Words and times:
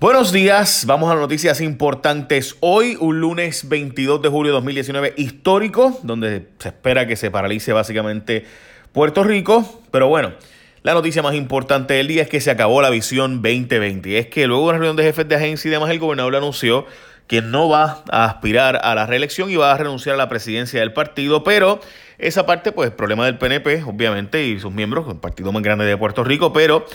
Buenos 0.00 0.30
días, 0.30 0.84
vamos 0.86 1.10
a 1.10 1.16
noticias 1.16 1.60
importantes. 1.60 2.54
Hoy, 2.60 2.96
un 3.00 3.20
lunes 3.20 3.68
22 3.68 4.22
de 4.22 4.28
julio 4.28 4.52
de 4.52 4.54
2019, 4.58 5.14
histórico, 5.16 5.98
donde 6.04 6.46
se 6.60 6.68
espera 6.68 7.08
que 7.08 7.16
se 7.16 7.32
paralice 7.32 7.72
básicamente 7.72 8.44
Puerto 8.92 9.24
Rico. 9.24 9.82
Pero 9.90 10.06
bueno, 10.06 10.34
la 10.84 10.94
noticia 10.94 11.20
más 11.20 11.34
importante 11.34 11.94
del 11.94 12.06
día 12.06 12.22
es 12.22 12.28
que 12.28 12.40
se 12.40 12.52
acabó 12.52 12.80
la 12.80 12.90
visión 12.90 13.42
2020. 13.42 14.18
Es 14.18 14.28
que 14.28 14.46
luego 14.46 14.66
de 14.66 14.68
una 14.68 14.78
reunión 14.78 14.94
de 14.94 15.02
jefes 15.02 15.28
de 15.28 15.34
agencia 15.34 15.68
y 15.68 15.72
demás, 15.72 15.90
el 15.90 15.98
gobernador 15.98 16.36
anunció 16.36 16.86
que 17.26 17.42
no 17.42 17.68
va 17.68 18.04
a 18.08 18.26
aspirar 18.26 18.78
a 18.80 18.94
la 18.94 19.04
reelección 19.04 19.50
y 19.50 19.56
va 19.56 19.72
a 19.72 19.76
renunciar 19.78 20.14
a 20.14 20.18
la 20.18 20.28
presidencia 20.28 20.78
del 20.78 20.92
partido, 20.92 21.42
pero 21.42 21.80
esa 22.18 22.46
parte, 22.46 22.70
pues, 22.70 22.92
problema 22.92 23.26
del 23.26 23.36
PNP, 23.36 23.82
obviamente, 23.82 24.44
y 24.44 24.60
sus 24.60 24.72
miembros, 24.72 25.08
el 25.08 25.16
partido 25.16 25.50
más 25.50 25.64
grande 25.64 25.86
de 25.86 25.96
Puerto 25.96 26.22
Rico, 26.22 26.52
pero 26.52 26.86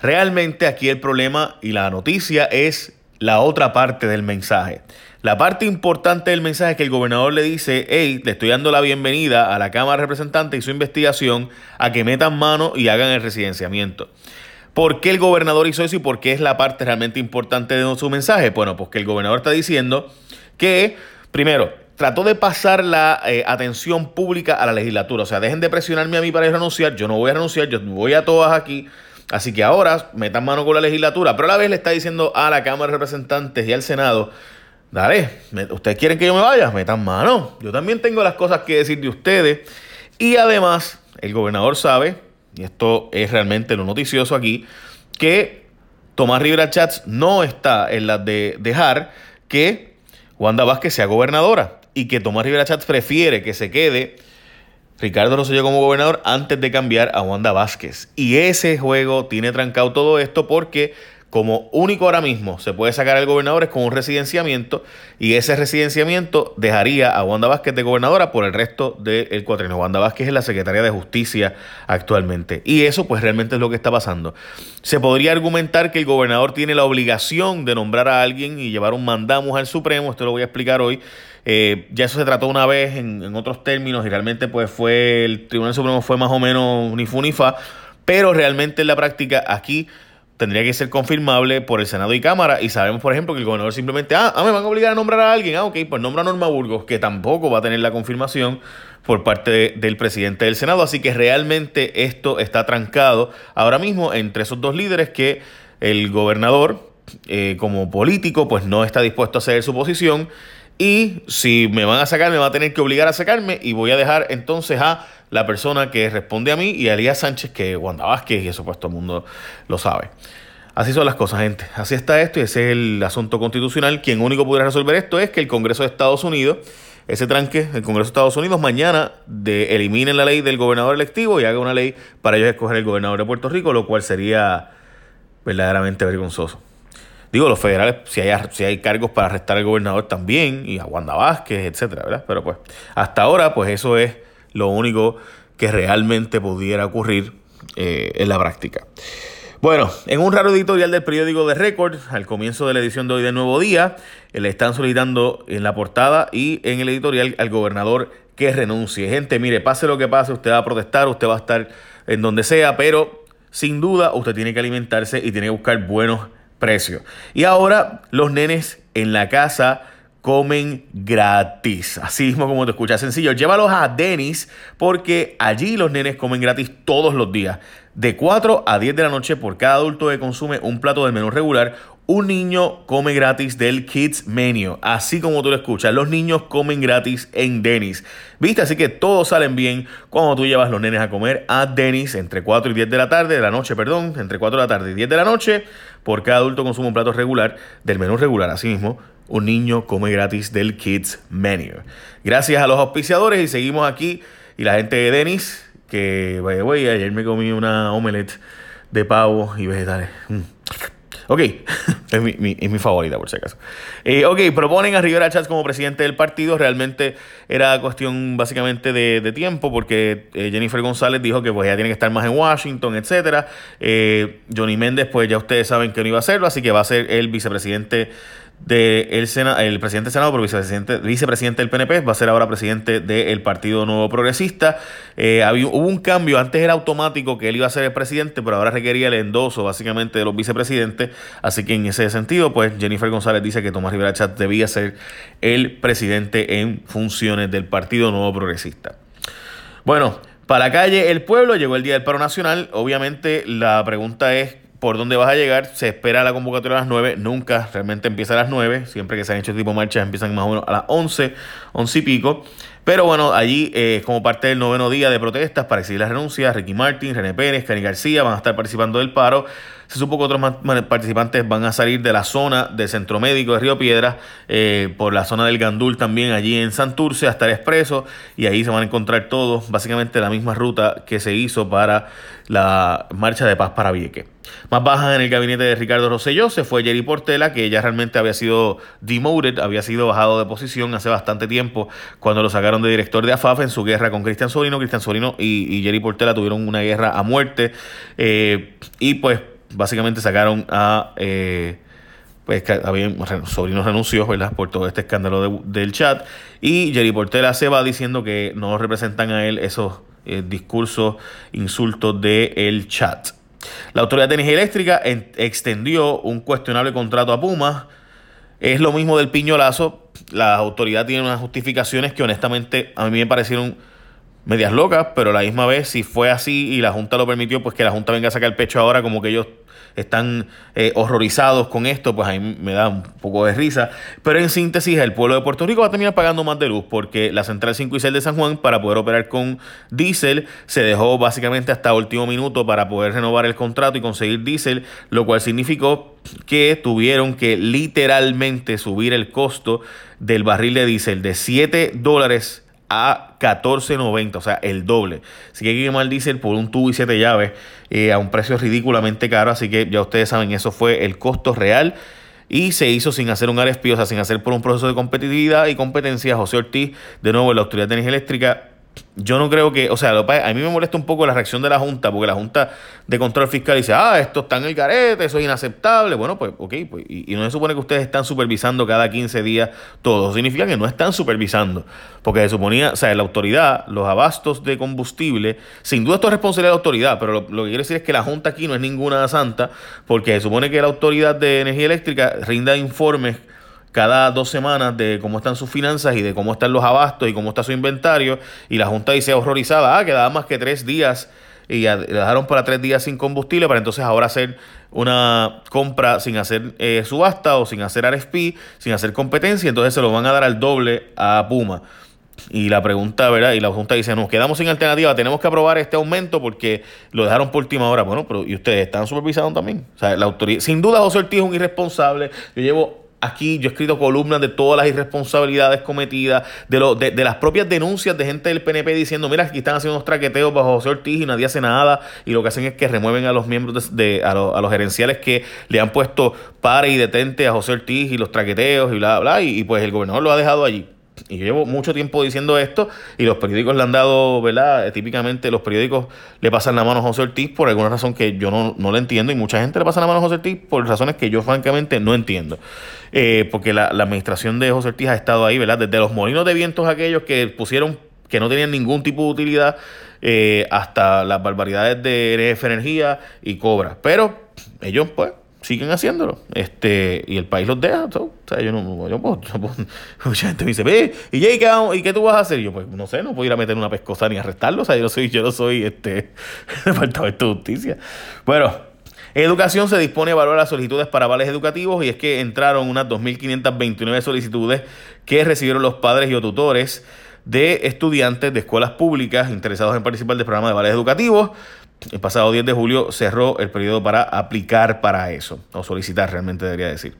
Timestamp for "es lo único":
143.98-145.18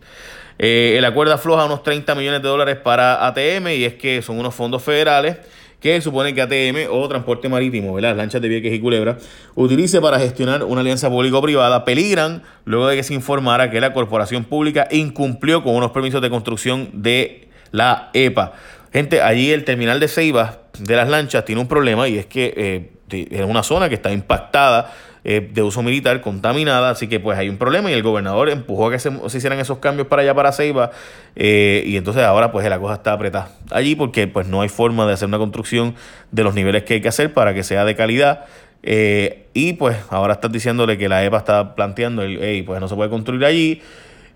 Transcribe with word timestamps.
Eh, 0.59 0.95
el 0.97 1.04
acuerdo 1.04 1.35
afloja 1.35 1.64
unos 1.64 1.83
30 1.83 2.14
millones 2.14 2.42
de 2.42 2.49
dólares 2.49 2.76
para 2.76 3.26
ATM 3.26 3.68
y 3.68 3.85
es 3.85 3.95
que 3.95 4.23
son 4.23 4.38
unos 4.38 4.54
fondos 4.54 4.83
federales 4.83 5.37
que 5.80 6.00
supone 6.00 6.35
que 6.35 6.40
ATM 6.40 6.90
o 6.90 7.06
Transporte 7.09 7.49
Marítimo, 7.49 7.95
¿verdad? 7.95 8.16
lanchas 8.16 8.40
de 8.40 8.49
Vieques 8.49 8.73
y 8.73 8.80
Culebra, 8.80 9.18
utilice 9.54 10.00
para 10.00 10.18
gestionar 10.18 10.64
una 10.64 10.80
alianza 10.80 11.11
público-privada, 11.11 11.85
peligran 11.85 12.42
luego 12.64 12.88
de 12.88 12.97
que 12.97 13.02
se 13.02 13.14
informara 13.14 13.71
que 13.71 13.80
la 13.80 13.92
corporación 13.92 14.45
pública 14.45 14.88
incumplió 14.90 15.62
con 15.62 15.75
unos 15.75 15.90
permisos 15.90 16.23
de 16.23 16.30
construcción 16.30 16.90
de 16.95 17.49
la 17.73 18.11
EPA. 18.14 18.54
Gente, 18.92 19.21
allí 19.21 19.52
el 19.52 19.64
terminal 19.64 20.00
de 20.00 20.09
Ceiba 20.09 20.61
de 20.78 20.97
las 20.97 21.09
lanchas 21.09 21.45
tiene 21.45 21.61
un 21.61 21.68
problema 21.68 22.09
y 22.09 22.18
es 22.18 22.26
que 22.26 22.54
eh, 22.56 22.96
es 23.11 23.45
una 23.45 23.63
zona 23.63 23.89
que 23.89 23.95
está 23.95 24.13
impactada 24.13 24.93
eh, 25.29 25.51
de 25.53 25.63
uso 25.63 25.83
militar, 25.83 26.21
contaminada, 26.21 26.91
así 26.91 27.09
que 27.09 27.19
pues 27.19 27.37
hay 27.37 27.49
un 27.49 27.57
problema 27.57 27.91
y 27.91 27.95
el 27.95 28.03
gobernador 28.05 28.49
empujó 28.49 28.87
a 28.87 28.91
que 28.93 28.99
se, 29.01 29.11
hicieran 29.35 29.59
esos 29.59 29.79
cambios 29.79 30.07
para 30.07 30.23
allá, 30.23 30.35
para 30.35 30.53
Ceiba, 30.53 30.93
eh, 31.35 31.83
y 31.85 31.97
entonces 31.97 32.23
ahora 32.23 32.53
pues 32.53 32.65
la 32.69 32.79
cosa 32.79 32.95
está 32.95 33.13
apretada 33.13 33.51
allí 33.73 33.97
porque 33.97 34.29
pues 34.29 34.47
no 34.47 34.63
hay 34.63 34.69
forma 34.69 35.05
de 35.05 35.15
hacer 35.15 35.27
una 35.27 35.39
construcción 35.39 35.97
de 36.31 36.45
los 36.45 36.55
niveles 36.55 36.85
que 36.85 36.95
hay 36.95 37.01
que 37.01 37.09
hacer 37.09 37.33
para 37.35 37.55
que 37.55 37.65
sea 37.65 37.85
de 37.85 37.97
calidad. 37.97 38.45
Eh, 38.85 39.49
y 39.53 39.73
pues 39.73 39.97
ahora 40.11 40.35
estás 40.35 40.53
diciéndole 40.53 40.97
que 40.97 41.09
la 41.09 41.25
EPA 41.25 41.39
está 41.39 41.75
planteando, 41.75 42.23
el, 42.23 42.39
hey, 42.41 42.63
pues 42.63 42.81
no 42.81 42.87
se 42.87 42.95
puede 42.95 43.11
construir 43.11 43.45
allí 43.45 43.83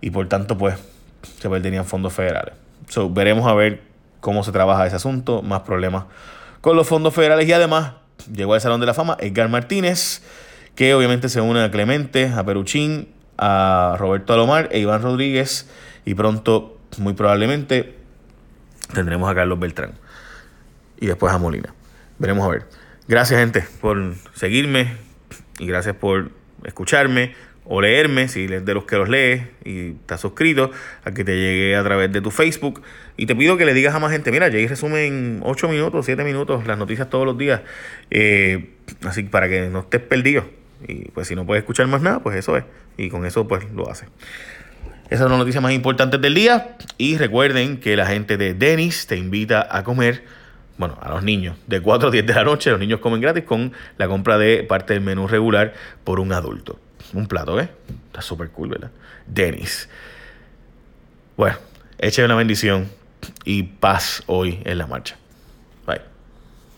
y 0.01 0.11
por 0.11 0.27
tanto 0.27 0.59
pues 0.59 0.75
se 1.39 1.49
perderían 1.49 1.85
fondos 1.85 2.13
federales. 2.13 2.55
Veremos 3.11 3.47
a 3.47 3.55
ver 3.55 3.83
cómo 4.19 4.43
se 4.43 4.51
trabaja 4.51 4.89
ese 4.89 4.97
asunto, 4.97 5.41
más 5.41 5.61
problemas 5.61 6.07
con 6.61 6.77
los 6.77 6.87
fondos 6.87 7.15
federales 7.15 7.49
y 7.49 7.53
además 7.53 7.93
llegó 8.27 8.55
al 8.55 8.61
Salón 8.61 8.81
de 8.81 8.87
la 8.87 8.95
Fama 8.95 9.17
Edgar 9.21 9.49
Martínez, 9.49 10.23
que 10.75 10.95
obviamente 10.95 11.29
se 11.29 11.41
une 11.41 11.63
a 11.63 11.71
Clemente, 11.71 12.33
a 12.35 12.45
Peruchín 12.45 13.09
a 13.41 13.97
Roberto 13.99 14.35
Alomar 14.35 14.69
e 14.71 14.81
Iván 14.81 15.01
Rodríguez 15.03 15.67
y 16.05 16.15
pronto, 16.15 16.79
muy 16.99 17.15
probablemente, 17.15 17.97
tendremos 18.93 19.31
a 19.31 19.35
Carlos 19.35 19.59
Beltrán 19.59 19.93
y 21.01 21.07
después 21.07 21.33
a 21.33 21.39
Molina. 21.39 21.73
Veremos 22.19 22.47
a 22.47 22.51
ver. 22.51 22.67
Gracias 23.09 23.41
gente 23.41 23.65
por 23.81 24.15
seguirme 24.35 24.95
y 25.59 25.67
gracias 25.67 25.97
por 25.97 26.31
escucharme 26.65 27.35
o 27.73 27.81
leerme, 27.81 28.27
si 28.27 28.47
eres 28.47 28.65
de 28.65 28.75
los 28.75 28.85
que 28.85 28.97
los 28.97 29.09
lees 29.09 29.45
y 29.65 29.91
estás 29.91 30.21
suscrito, 30.21 30.73
a 31.05 31.13
que 31.13 31.23
te 31.23 31.37
llegue 31.37 31.77
a 31.77 31.85
través 31.85 32.11
de 32.11 32.21
tu 32.21 32.33
Facebook. 32.33 32.83
Y 33.17 33.27
te 33.27 33.37
pido 33.37 33.57
que 33.57 33.65
le 33.65 33.75
digas 33.75 33.95
a 33.95 34.01
más 34.01 34.11
gente, 34.11 34.33
mira, 34.33 34.51
Jay 34.51 34.67
resume 34.67 35.07
en 35.07 35.41
8 35.45 35.69
minutos, 35.69 36.05
7 36.05 36.25
minutos 36.25 36.67
las 36.67 36.77
noticias 36.77 37.09
todos 37.09 37.25
los 37.25 37.39
días. 37.39 37.61
Eh, 38.11 38.71
así 39.05 39.23
para 39.23 39.49
que 39.49 39.69
no 39.69 39.81
estés 39.81 40.01
perdido. 40.01 40.47
Y 40.89 41.11
pues 41.13 41.29
si 41.29 41.37
no 41.37 41.47
puedes 41.47 41.63
escuchar 41.63 41.87
más 41.87 42.03
nada, 42.03 42.19
pues 42.19 42.37
eso 42.37 42.57
es. 42.57 42.65
Y 42.97 43.09
con 43.09 43.25
eso 43.25 43.47
pues 43.47 43.63
lo 43.73 43.89
hace. 43.89 44.07
Esas 45.07 45.21
son 45.21 45.31
las 45.31 45.39
noticias 45.39 45.63
más 45.63 45.73
importantes 45.73 46.21
del 46.21 46.35
día. 46.35 46.77
Y 46.99 47.19
recuerden 47.19 47.79
que 47.79 47.95
la 47.95 48.07
gente 48.07 48.37
de 48.37 48.53
Denis 48.53 49.07
te 49.07 49.17
invita 49.17 49.69
a 49.71 49.85
comer, 49.85 50.25
bueno, 50.77 50.99
a 51.01 51.09
los 51.11 51.23
niños, 51.23 51.57
de 51.69 51.81
4 51.81 52.09
a 52.09 52.11
10 52.11 52.27
de 52.27 52.35
la 52.35 52.43
noche. 52.43 52.71
Los 52.73 52.81
niños 52.81 52.99
comen 52.99 53.21
gratis 53.21 53.45
con 53.45 53.73
la 53.97 54.09
compra 54.09 54.39
de 54.39 54.65
parte 54.65 54.95
del 54.95 55.05
menú 55.05 55.29
regular 55.29 55.73
por 56.03 56.19
un 56.19 56.33
adulto 56.33 56.81
un 57.15 57.27
plato, 57.27 57.59
¿eh? 57.61 57.71
Está 58.07 58.23
súper 58.23 58.51
cool, 58.51 58.71
¿verdad? 58.71 58.91
Denis. 59.27 59.89
Bueno, 61.37 61.57
eche 61.99 62.25
una 62.25 62.35
bendición 62.35 62.89
y 63.45 63.63
paz 63.63 64.23
hoy 64.27 64.61
en 64.65 64.79
la 64.79 64.87
marcha. 64.87 65.17